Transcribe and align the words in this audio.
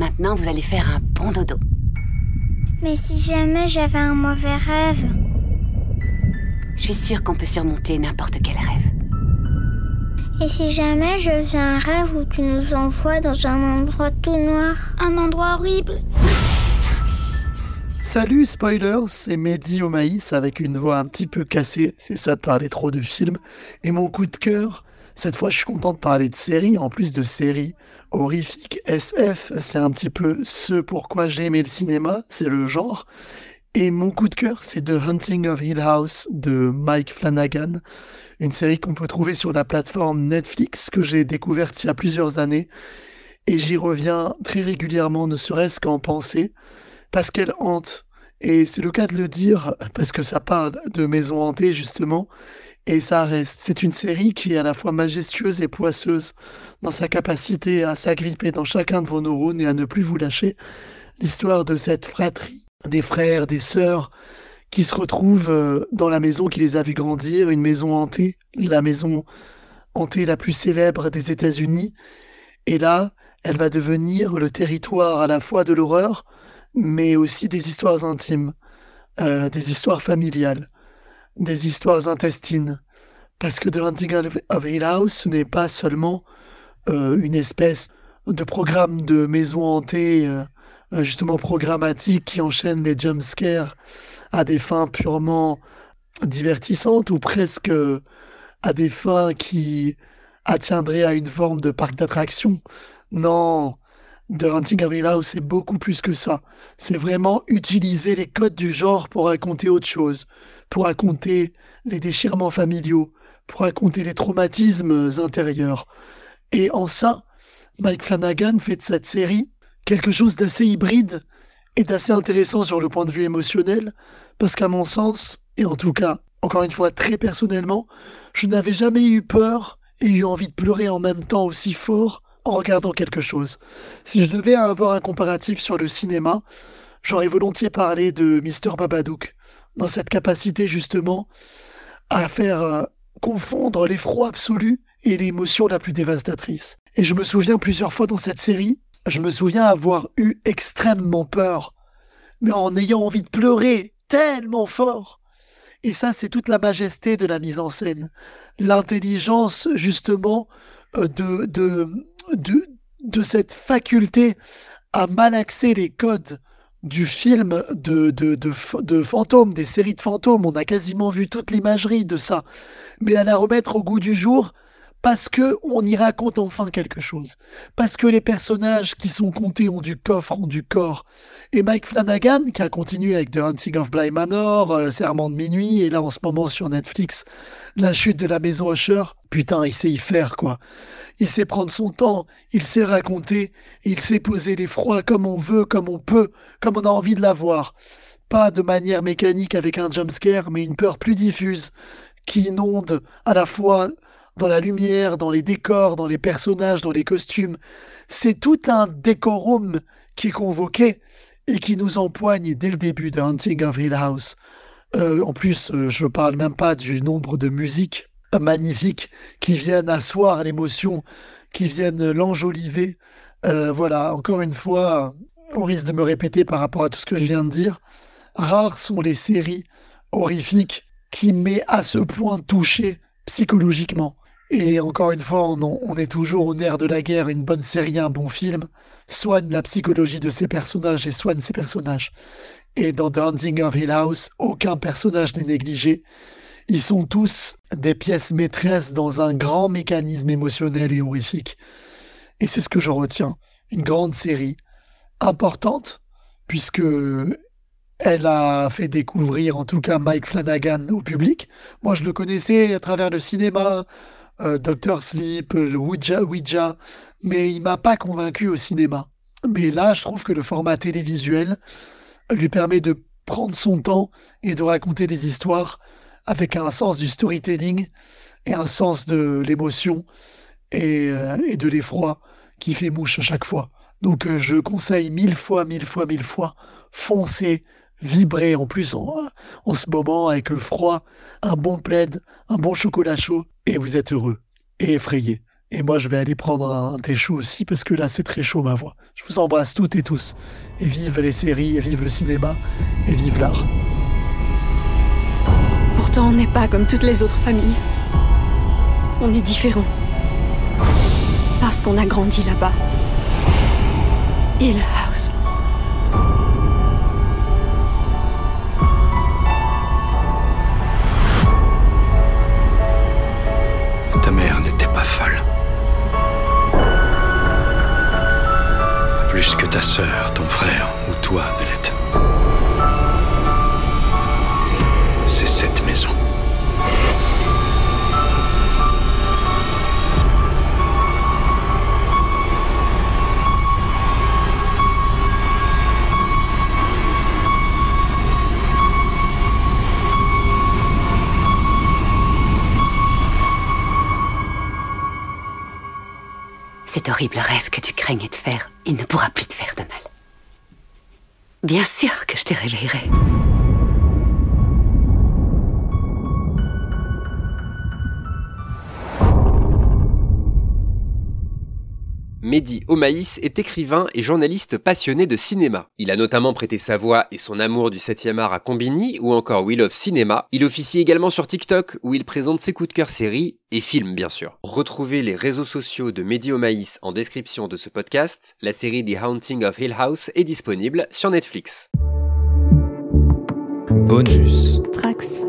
Maintenant, 0.00 0.34
vous 0.34 0.48
allez 0.48 0.62
faire 0.62 0.88
un 0.96 0.98
bon 0.98 1.30
dodo. 1.30 1.56
Mais 2.80 2.96
si 2.96 3.18
jamais 3.18 3.68
j'avais 3.68 3.98
un 3.98 4.14
mauvais 4.14 4.56
rêve 4.56 5.04
Je 6.74 6.80
suis 6.80 6.94
sûre 6.94 7.22
qu'on 7.22 7.34
peut 7.34 7.44
surmonter 7.44 7.98
n'importe 7.98 8.38
quel 8.42 8.56
rêve. 8.56 8.94
Et 10.42 10.48
si 10.48 10.70
jamais 10.70 11.18
je 11.18 11.30
faisais 11.30 11.58
un 11.58 11.78
rêve 11.78 12.16
où 12.16 12.24
tu 12.24 12.40
nous 12.40 12.72
envoies 12.72 13.20
dans 13.20 13.46
un 13.46 13.80
endroit 13.80 14.10
tout 14.10 14.38
noir 14.38 14.74
Un 15.00 15.18
endroit 15.18 15.56
horrible 15.58 15.98
Salut 18.00 18.46
spoilers, 18.46 19.06
c'est 19.08 19.36
Mehdi 19.36 19.82
au 19.82 19.90
maïs 19.90 20.32
avec 20.32 20.60
une 20.60 20.78
voix 20.78 20.98
un 20.98 21.04
petit 21.04 21.26
peu 21.26 21.44
cassée, 21.44 21.94
c'est 21.98 22.16
ça 22.16 22.36
de 22.36 22.40
parler 22.40 22.70
trop 22.70 22.90
de 22.90 23.02
films. 23.02 23.36
Et 23.84 23.92
mon 23.92 24.08
coup 24.08 24.24
de 24.24 24.36
cœur, 24.38 24.82
cette 25.20 25.36
fois 25.36 25.50
je 25.50 25.56
suis 25.56 25.66
content 25.66 25.92
de 25.92 25.98
parler 25.98 26.30
de 26.30 26.34
séries, 26.34 26.78
en 26.78 26.88
plus 26.88 27.12
de 27.12 27.22
séries 27.22 27.74
horrifiques 28.10 28.80
SF, 28.86 29.52
c'est 29.60 29.78
un 29.78 29.90
petit 29.90 30.08
peu 30.08 30.38
ce 30.44 30.80
pourquoi 30.80 31.28
j'ai 31.28 31.44
aimé 31.44 31.62
le 31.62 31.68
cinéma, 31.68 32.22
c'est 32.30 32.48
le 32.48 32.64
genre. 32.64 33.04
Et 33.74 33.90
mon 33.90 34.12
coup 34.12 34.30
de 34.30 34.34
cœur, 34.34 34.62
c'est 34.62 34.86
The 34.86 34.98
Hunting 35.06 35.46
of 35.46 35.60
Hill 35.60 35.78
House 35.78 36.26
de 36.30 36.70
Mike 36.74 37.12
Flanagan, 37.12 37.80
une 38.40 38.50
série 38.50 38.78
qu'on 38.78 38.94
peut 38.94 39.06
trouver 39.06 39.34
sur 39.34 39.52
la 39.52 39.66
plateforme 39.66 40.26
Netflix 40.26 40.88
que 40.88 41.02
j'ai 41.02 41.24
découverte 41.24 41.84
il 41.84 41.88
y 41.88 41.90
a 41.90 41.94
plusieurs 41.94 42.38
années. 42.38 42.68
Et 43.46 43.58
j'y 43.58 43.76
reviens 43.76 44.34
très 44.42 44.62
régulièrement, 44.62 45.28
ne 45.28 45.36
serait-ce 45.36 45.80
qu'en 45.80 45.98
pensée, 45.98 46.54
parce 47.10 47.30
qu'elle 47.30 47.52
hante. 47.58 48.06
Et 48.40 48.64
c'est 48.64 48.80
le 48.80 48.90
cas 48.90 49.06
de 49.06 49.16
le 49.16 49.28
dire, 49.28 49.74
parce 49.92 50.12
que 50.12 50.22
ça 50.22 50.40
parle 50.40 50.80
de 50.94 51.04
maison 51.04 51.42
hantée, 51.42 51.74
justement, 51.74 52.26
et 52.86 53.00
ça 53.00 53.24
reste. 53.24 53.60
C'est 53.60 53.82
une 53.82 53.92
série 53.92 54.34
qui 54.34 54.54
est 54.54 54.58
à 54.58 54.62
la 54.62 54.74
fois 54.74 54.92
majestueuse 54.92 55.60
et 55.60 55.68
poisseuse 55.68 56.32
dans 56.82 56.90
sa 56.90 57.08
capacité 57.08 57.84
à 57.84 57.94
s'agripper 57.94 58.52
dans 58.52 58.64
chacun 58.64 59.02
de 59.02 59.08
vos 59.08 59.20
neurones 59.20 59.60
et 59.60 59.66
à 59.66 59.74
ne 59.74 59.84
plus 59.84 60.02
vous 60.02 60.16
lâcher. 60.16 60.56
L'histoire 61.20 61.64
de 61.64 61.76
cette 61.76 62.06
fratrie 62.06 62.64
des 62.88 63.02
frères, 63.02 63.46
des 63.46 63.58
sœurs, 63.58 64.10
qui 64.70 64.84
se 64.84 64.94
retrouvent 64.94 65.50
euh, 65.50 65.84
dans 65.92 66.08
la 66.08 66.20
maison 66.20 66.46
qui 66.46 66.60
les 66.60 66.76
a 66.76 66.82
vus 66.82 66.94
grandir, 66.94 67.50
une 67.50 67.60
maison 67.60 67.94
hantée, 67.94 68.38
la 68.54 68.82
maison 68.82 69.24
hantée 69.94 70.24
la 70.24 70.36
plus 70.36 70.52
célèbre 70.52 71.10
des 71.10 71.30
États-Unis. 71.30 71.92
Et 72.66 72.78
là, 72.78 73.12
elle 73.42 73.56
va 73.56 73.68
devenir 73.68 74.34
le 74.34 74.50
territoire 74.50 75.20
à 75.20 75.26
la 75.26 75.40
fois 75.40 75.64
de 75.64 75.72
l'horreur, 75.72 76.24
mais 76.74 77.16
aussi 77.16 77.48
des 77.48 77.68
histoires 77.68 78.04
intimes, 78.04 78.52
euh, 79.20 79.48
des 79.48 79.70
histoires 79.70 80.02
familiales, 80.02 80.70
des 81.40 81.66
histoires 81.66 82.06
intestines. 82.06 82.80
Parce 83.38 83.58
que 83.58 83.68
The 83.68 83.78
Hunting 83.78 84.14
of 84.48 84.64
Hill 84.64 84.84
House, 84.84 85.26
n'est 85.26 85.44
pas 85.44 85.68
seulement 85.68 86.22
euh, 86.88 87.18
une 87.20 87.34
espèce 87.34 87.88
de 88.26 88.44
programme 88.44 89.02
de 89.02 89.26
maison 89.26 89.64
hantée 89.64 90.26
euh, 90.26 90.44
justement 91.02 91.38
programmatique 91.38 92.26
qui 92.26 92.40
enchaîne 92.40 92.84
les 92.84 92.96
jumpscares 92.96 93.76
à 94.32 94.44
des 94.44 94.58
fins 94.58 94.86
purement 94.86 95.58
divertissantes 96.22 97.10
ou 97.10 97.18
presque 97.18 97.72
à 98.62 98.72
des 98.72 98.88
fins 98.88 99.32
qui 99.32 99.96
attiendraient 100.44 101.04
à 101.04 101.14
une 101.14 101.26
forme 101.26 101.60
de 101.60 101.70
parc 101.70 101.94
d'attraction. 101.94 102.60
Non, 103.12 103.76
The 104.36 104.44
Hunting 104.44 104.84
of 104.84 104.92
House, 105.04 105.26
c'est 105.28 105.40
beaucoup 105.40 105.78
plus 105.78 106.00
que 106.02 106.12
ça. 106.12 106.40
C'est 106.76 106.96
vraiment 106.96 107.42
utiliser 107.48 108.14
les 108.14 108.26
codes 108.26 108.54
du 108.54 108.70
genre 108.70 109.08
pour 109.08 109.26
raconter 109.26 109.68
autre 109.68 109.86
chose, 109.86 110.26
pour 110.70 110.84
raconter 110.84 111.52
les 111.84 112.00
déchirements 112.00 112.50
familiaux, 112.50 113.12
pour 113.46 113.60
raconter 113.60 114.04
les 114.04 114.14
traumatismes 114.14 115.10
intérieurs. 115.18 115.86
Et 116.52 116.70
en 116.70 116.86
ça, 116.86 117.24
Mike 117.78 118.02
Flanagan 118.02 118.58
fait 118.58 118.76
de 118.76 118.82
cette 118.82 119.06
série 119.06 119.50
quelque 119.84 120.12
chose 120.12 120.36
d'assez 120.36 120.66
hybride 120.66 121.22
et 121.76 121.84
d'assez 121.84 122.12
intéressant 122.12 122.64
sur 122.64 122.80
le 122.80 122.88
point 122.88 123.04
de 123.04 123.10
vue 123.10 123.24
émotionnel, 123.24 123.92
parce 124.38 124.54
qu'à 124.54 124.68
mon 124.68 124.84
sens, 124.84 125.38
et 125.56 125.64
en 125.64 125.76
tout 125.76 125.92
cas, 125.92 126.20
encore 126.42 126.62
une 126.62 126.70
fois, 126.70 126.90
très 126.90 127.18
personnellement, 127.18 127.86
je 128.32 128.46
n'avais 128.46 128.72
jamais 128.72 129.06
eu 129.06 129.22
peur 129.22 129.78
et 130.00 130.08
eu 130.08 130.24
envie 130.24 130.48
de 130.48 130.54
pleurer 130.54 130.88
en 130.88 130.98
même 130.98 131.24
temps 131.24 131.44
aussi 131.44 131.72
fort 131.72 132.22
en 132.44 132.52
regardant 132.52 132.92
quelque 132.92 133.20
chose. 133.20 133.58
Si 134.04 134.24
je 134.24 134.30
devais 134.30 134.54
avoir 134.54 134.92
un 134.92 135.00
comparatif 135.00 135.60
sur 135.60 135.76
le 135.76 135.88
cinéma, 135.88 136.42
j'aurais 137.02 137.28
volontiers 137.28 137.70
parlé 137.70 138.12
de 138.12 138.40
Mr. 138.40 138.76
Babadook, 138.76 139.34
dans 139.80 139.88
cette 139.88 140.08
capacité 140.08 140.68
justement 140.68 141.26
à 142.08 142.28
faire 142.28 142.62
euh, 142.62 142.82
confondre 143.20 143.88
l'effroi 143.88 144.28
absolu 144.28 144.80
et 145.02 145.16
l'émotion 145.16 145.66
la 145.66 145.78
plus 145.78 145.92
dévastatrice. 145.92 146.76
Et 146.94 147.02
je 147.02 147.14
me 147.14 147.24
souviens 147.24 147.58
plusieurs 147.58 147.92
fois 147.92 148.06
dans 148.06 148.16
cette 148.16 148.40
série 148.40 148.78
je 149.06 149.20
me 149.20 149.30
souviens 149.30 149.64
avoir 149.64 150.08
eu 150.16 150.40
extrêmement 150.44 151.24
peur, 151.24 151.74
mais 152.40 152.52
en 152.52 152.76
ayant 152.76 153.00
envie 153.00 153.22
de 153.22 153.28
pleurer 153.28 153.94
tellement 154.08 154.66
fort. 154.66 155.20
Et 155.82 155.92
ça, 155.92 156.12
c'est 156.12 156.28
toute 156.28 156.48
la 156.48 156.58
majesté 156.58 157.16
de 157.16 157.26
la 157.26 157.38
mise 157.38 157.58
en 157.58 157.70
scène. 157.70 158.10
L'intelligence, 158.58 159.68
justement, 159.74 160.48
euh, 160.96 161.08
de, 161.08 163.22
cette 163.22 163.52
faculté 163.52 164.36
à 164.92 165.06
malaxer 165.06 165.72
les 165.72 165.88
codes 165.88 166.40
du 166.82 167.06
film 167.06 167.62
de, 167.70 168.10
de, 168.10 168.34
de, 168.34 168.52
de 168.82 169.02
fantômes, 169.02 169.54
des 169.54 169.64
séries 169.64 169.94
de 169.94 170.00
fantômes. 170.00 170.46
On 170.46 170.52
a 170.52 170.64
quasiment 170.64 171.10
vu 171.10 171.28
toute 171.28 171.50
l'imagerie 171.50 172.04
de 172.04 172.16
ça. 172.16 172.44
Mais 173.00 173.16
à 173.16 173.24
la 173.24 173.36
remettre 173.36 173.76
au 173.76 173.82
goût 173.82 174.00
du 174.00 174.14
jour 174.14 174.52
parce 175.02 175.28
que 175.28 175.56
on 175.62 175.84
y 175.84 175.96
raconte 175.96 176.38
enfin 176.38 176.70
quelque 176.70 177.00
chose, 177.00 177.36
parce 177.76 177.96
que 177.96 178.06
les 178.06 178.20
personnages 178.20 178.94
qui 178.94 179.08
sont 179.08 179.30
comptés 179.30 179.68
ont 179.68 179.80
du 179.80 179.96
coffre, 179.96 180.38
ont 180.38 180.46
du 180.46 180.62
corps. 180.62 181.04
Et 181.52 181.62
Mike 181.62 181.86
Flanagan, 181.86 182.44
qui 182.52 182.62
a 182.62 182.68
continué 182.68 183.14
avec 183.14 183.30
The 183.30 183.38
Hunting 183.38 183.76
of 183.78 183.90
Bly 183.90 184.10
Manor, 184.10 184.72
euh, 184.72 184.90
Serment 184.90 185.30
de 185.30 185.36
minuit, 185.36 185.82
et 185.82 185.90
là 185.90 186.02
en 186.02 186.10
ce 186.10 186.18
moment 186.22 186.48
sur 186.48 186.68
Netflix, 186.68 187.24
La 187.76 187.92
chute 187.92 188.18
de 188.18 188.26
la 188.26 188.38
maison 188.38 188.72
Usher, 188.72 189.04
putain, 189.30 189.64
il 189.64 189.72
sait 189.72 189.90
y 189.90 189.98
faire 189.98 190.36
quoi. 190.36 190.58
Il 191.18 191.28
sait 191.28 191.44
prendre 191.44 191.70
son 191.70 191.90
temps, 191.90 192.26
il 192.52 192.62
sait 192.62 192.84
raconter, 192.84 193.52
il 193.84 194.00
sait 194.00 194.20
poser 194.20 194.56
les 194.56 194.66
froids 194.66 195.02
comme 195.02 195.26
on 195.26 195.36
veut, 195.36 195.64
comme 195.64 195.88
on 195.88 195.98
peut, 195.98 196.30
comme 196.60 196.76
on 196.76 196.82
a 196.82 196.88
envie 196.88 197.14
de 197.14 197.22
l'avoir. 197.22 197.74
Pas 198.28 198.50
de 198.50 198.62
manière 198.62 199.02
mécanique 199.02 199.54
avec 199.54 199.78
un 199.78 199.90
jumpscare, 199.90 200.50
mais 200.50 200.62
une 200.62 200.76
peur 200.76 200.98
plus 200.98 201.14
diffuse, 201.14 201.70
qui 202.26 202.42
inonde 202.42 203.02
à 203.24 203.34
la 203.34 203.46
fois 203.46 203.90
dans 204.40 204.48
la 204.48 204.60
lumière, 204.60 205.18
dans 205.18 205.30
les 205.30 205.42
décors, 205.42 205.96
dans 205.96 206.06
les 206.06 206.16
personnages, 206.16 206.80
dans 206.80 206.90
les 206.90 207.04
costumes. 207.04 207.58
C'est 208.08 208.40
tout 208.40 208.60
un 208.68 208.86
décorum 208.86 209.80
qui 210.16 210.28
est 210.28 210.32
convoqué 210.32 211.00
et 211.46 211.58
qui 211.58 211.76
nous 211.76 211.98
empoigne 211.98 212.54
dès 212.54 212.70
le 212.70 212.78
début 212.78 213.10
de 213.10 213.20
Hunting 213.20 213.62
of 213.62 213.76
Hill 213.76 213.92
House. 213.92 214.36
Euh, 214.96 215.22
en 215.22 215.34
plus, 215.34 215.70
euh, 215.72 215.90
je 215.90 216.04
ne 216.04 216.08
parle 216.08 216.36
même 216.36 216.54
pas 216.54 216.74
du 216.74 217.02
nombre 217.02 217.36
de 217.36 217.50
musiques 217.50 218.08
magnifiques 218.40 219.10
qui 219.40 219.52
viennent 219.52 219.90
asseoir 219.90 220.42
l'émotion, 220.42 221.04
qui 221.52 221.68
viennent 221.68 222.10
l'enjoliver. 222.10 222.96
Euh, 223.44 223.70
voilà, 223.72 224.14
encore 224.14 224.40
une 224.40 224.54
fois, 224.54 225.14
on 225.54 225.64
risque 225.64 225.84
de 225.84 225.92
me 225.92 226.02
répéter 226.02 226.46
par 226.46 226.60
rapport 226.60 226.84
à 226.84 226.88
tout 226.88 226.98
ce 226.98 227.06
que 227.06 227.16
je 227.16 227.24
viens 227.24 227.44
de 227.44 227.50
dire. 227.50 227.80
Rares 228.34 228.78
sont 228.78 229.02
les 229.02 229.14
séries 229.14 229.64
horrifiques 230.12 230.88
qui 231.10 231.34
m'aient 231.34 231.64
à 231.68 231.82
ce 231.82 231.98
point 231.98 232.38
touché 232.38 232.98
psychologiquement. 233.26 234.16
Et 234.50 234.80
encore 234.80 235.12
une 235.12 235.20
fois, 235.20 235.48
on, 235.48 235.96
est 235.96 236.10
toujours 236.10 236.46
au 236.46 236.54
nerf 236.54 236.76
de 236.76 236.86
la 236.86 237.02
guerre. 237.02 237.28
Une 237.28 237.44
bonne 237.44 237.62
série, 237.62 238.00
un 238.00 238.10
bon 238.10 238.28
film 238.28 238.66
soigne 239.06 239.48
la 239.50 239.62
psychologie 239.62 240.18
de 240.18 240.28
ses 240.28 240.48
personnages 240.48 241.06
et 241.06 241.12
soigne 241.12 241.40
ses 241.40 241.52
personnages. 241.52 242.12
Et 242.74 242.92
dans 242.92 243.10
The 243.10 243.18
Hunting 243.18 243.62
of 243.62 243.76
Hill 243.76 243.92
House, 243.92 244.30
aucun 244.38 244.76
personnage 244.76 245.36
n'est 245.36 245.44
négligé. 245.44 246.02
Ils 246.68 246.82
sont 246.82 247.04
tous 247.04 247.56
des 247.76 247.94
pièces 247.94 248.32
maîtresses 248.32 248.92
dans 248.92 249.20
un 249.20 249.34
grand 249.34 249.68
mécanisme 249.68 250.30
émotionnel 250.30 250.92
et 250.92 251.00
horrifique. 251.00 251.56
Et 252.40 252.48
c'est 252.48 252.60
ce 252.60 252.68
que 252.68 252.80
je 252.80 252.90
retiens. 252.90 253.36
Une 253.70 253.82
grande 253.82 254.16
série, 254.16 254.56
importante, 255.20 256.00
puisque 256.48 256.82
elle 257.98 258.26
a 258.26 258.68
fait 258.70 258.88
découvrir 258.88 259.56
en 259.56 259.64
tout 259.64 259.80
cas 259.80 259.98
Mike 259.98 260.26
Flanagan 260.26 260.88
au 260.88 261.02
public. 261.02 261.48
Moi, 261.82 261.94
je 261.94 262.02
le 262.02 262.12
connaissais 262.12 262.74
à 262.74 262.80
travers 262.80 263.10
le 263.10 263.20
cinéma, 263.20 263.84
euh, 264.40 264.58
Doctor 264.58 265.02
Sleep, 265.02 265.52
le 265.54 265.76
Ouija, 265.76 266.22
Ouija, 266.22 266.76
mais 267.22 267.52
il 267.52 267.60
m'a 267.60 267.76
pas 267.76 267.96
convaincu 267.96 268.48
au 268.48 268.56
cinéma. 268.56 269.08
Mais 269.48 269.70
là, 269.70 269.92
je 269.92 270.02
trouve 270.02 270.22
que 270.22 270.32
le 270.32 270.42
format 270.42 270.76
télévisuel 270.76 271.56
lui 272.30 272.48
permet 272.48 272.80
de 272.80 273.02
prendre 273.26 273.54
son 273.54 273.80
temps 273.80 274.10
et 274.42 274.54
de 274.54 274.62
raconter 274.62 275.06
des 275.06 275.26
histoires 275.26 275.78
avec 276.26 276.56
un 276.56 276.70
sens 276.70 276.98
du 276.98 277.08
storytelling 277.08 277.88
et 278.46 278.54
un 278.54 278.66
sens 278.66 279.06
de 279.06 279.42
l'émotion 279.46 280.04
et, 280.72 281.10
euh, 281.10 281.36
de 281.56 281.68
l'effroi 281.68 282.20
qui 282.58 282.74
fait 282.74 282.90
mouche 282.90 283.18
à 283.18 283.22
chaque 283.22 283.44
fois. 283.44 283.70
Donc 284.02 284.26
euh, 284.26 284.38
je 284.38 284.56
conseille 284.56 285.10
mille 285.10 285.34
fois, 285.34 285.64
mille 285.64 285.86
fois, 285.86 286.06
mille 286.06 286.22
fois, 286.24 286.54
foncez, 286.90 287.64
vibrez 288.00 288.54
en 288.54 288.66
plus 288.66 288.94
en, 288.94 289.16
en 289.64 289.74
ce 289.74 289.90
moment 289.90 290.28
avec 290.28 290.50
le 290.50 290.56
froid, 290.56 291.04
un 291.42 291.54
bon 291.56 291.78
plaid, 291.78 292.22
un 292.48 292.56
bon 292.56 292.74
chocolat 292.74 293.16
chaud 293.16 293.44
et 293.66 293.78
vous 293.78 293.96
êtes 293.96 294.12
heureux 294.12 294.38
et 294.78 294.94
effrayé. 294.94 295.42
Et 295.72 295.82
moi, 295.84 295.98
je 295.98 296.08
vais 296.08 296.16
aller 296.16 296.34
prendre 296.34 296.72
un, 296.72 296.98
thé 296.98 297.14
chaud 297.14 297.34
aussi 297.34 297.64
parce 297.64 297.84
que 297.84 297.94
là, 297.94 298.08
c'est 298.08 298.24
très 298.24 298.42
chaud 298.42 298.62
ma 298.62 298.74
voix. 298.74 298.96
Je 299.14 299.22
vous 299.28 299.38
embrasse 299.38 299.72
toutes 299.74 299.94
et 299.94 300.02
tous. 300.02 300.34
Et 300.80 300.84
vive 300.84 301.20
les 301.20 301.30
séries, 301.30 301.76
et 301.76 301.80
vive 301.80 302.02
le 302.02 302.08
cinéma, 302.08 302.56
et 303.08 303.14
vive 303.14 303.38
l'art. 303.38 303.64
Pourtant, 305.96 306.28
on 306.28 306.32
n'est 306.32 306.48
pas 306.48 306.66
comme 306.66 306.86
toutes 306.86 307.04
les 307.04 307.22
autres 307.22 307.38
familles. 307.38 307.76
On 309.22 309.32
est 309.32 309.42
différents. 309.42 309.84
Parce 311.60 311.80
qu'on 311.82 311.96
a 311.98 312.06
grandi 312.06 312.42
là-bas. 312.42 312.72
Hill 314.60 314.76
House. 315.06 315.32
Ta 329.80 329.86
sœur, 329.86 330.34
ton 330.34 330.44
frère 330.44 330.88
ou 331.08 331.14
toi 331.22 331.44
Cet 356.92 357.08
horrible 357.08 357.38
rêve 357.38 357.70
que 357.70 357.80
tu 357.80 357.92
craignais 357.92 358.28
de 358.28 358.34
faire, 358.34 358.68
il 358.84 358.96
ne 358.96 359.04
pourra 359.04 359.30
plus 359.30 359.46
te 359.46 359.54
faire 359.54 359.76
de 359.76 359.82
mal. 359.82 360.02
Bien 361.62 361.84
sûr 361.84 362.26
que 362.26 362.36
je 362.36 362.42
te 362.42 362.52
réveillerai. 362.52 363.08
Mehdi 372.42 372.80
Omaïs 372.88 373.38
est 373.42 373.58
écrivain 373.58 374.06
et 374.14 374.22
journaliste 374.22 374.78
passionné 374.78 375.26
de 375.26 375.36
cinéma. 375.36 375.88
Il 375.98 376.10
a 376.10 376.16
notamment 376.16 376.54
prêté 376.54 376.78
sa 376.78 376.96
voix 376.96 377.26
et 377.30 377.36
son 377.36 377.60
amour 377.60 377.90
du 377.90 377.98
7e 377.98 378.38
art 378.38 378.54
à 378.54 378.60
Combini 378.60 379.18
ou 379.20 379.34
encore 379.34 379.62
Wheel 379.64 379.82
of 379.82 379.92
Cinema. 379.92 380.46
Il 380.50 380.64
officie 380.64 381.00
également 381.00 381.28
sur 381.28 381.46
TikTok 381.46 381.98
où 382.02 382.14
il 382.14 382.24
présente 382.24 382.58
ses 382.58 382.72
coups 382.72 382.88
de 382.88 382.94
cœur 382.94 383.10
séries 383.10 383.58
et 383.72 383.82
films 383.82 384.14
bien 384.14 384.30
sûr. 384.30 384.58
Retrouvez 384.62 385.22
les 385.22 385.36
réseaux 385.36 385.66
sociaux 385.66 386.12
de 386.12 386.22
Mehdi 386.22 386.50
Omaïs 386.50 386.98
en 387.02 387.12
description 387.12 387.68
de 387.68 387.76
ce 387.76 387.90
podcast. 387.90 388.56
La 388.62 388.72
série 388.72 389.04
The 389.04 389.22
Haunting 389.22 389.62
of 389.64 389.78
Hill 389.78 389.94
House 389.98 390.30
est 390.34 390.44
disponible 390.44 391.06
sur 391.10 391.28
Netflix. 391.28 391.88
Bonus. 393.90 394.80
Trax. 394.94 395.44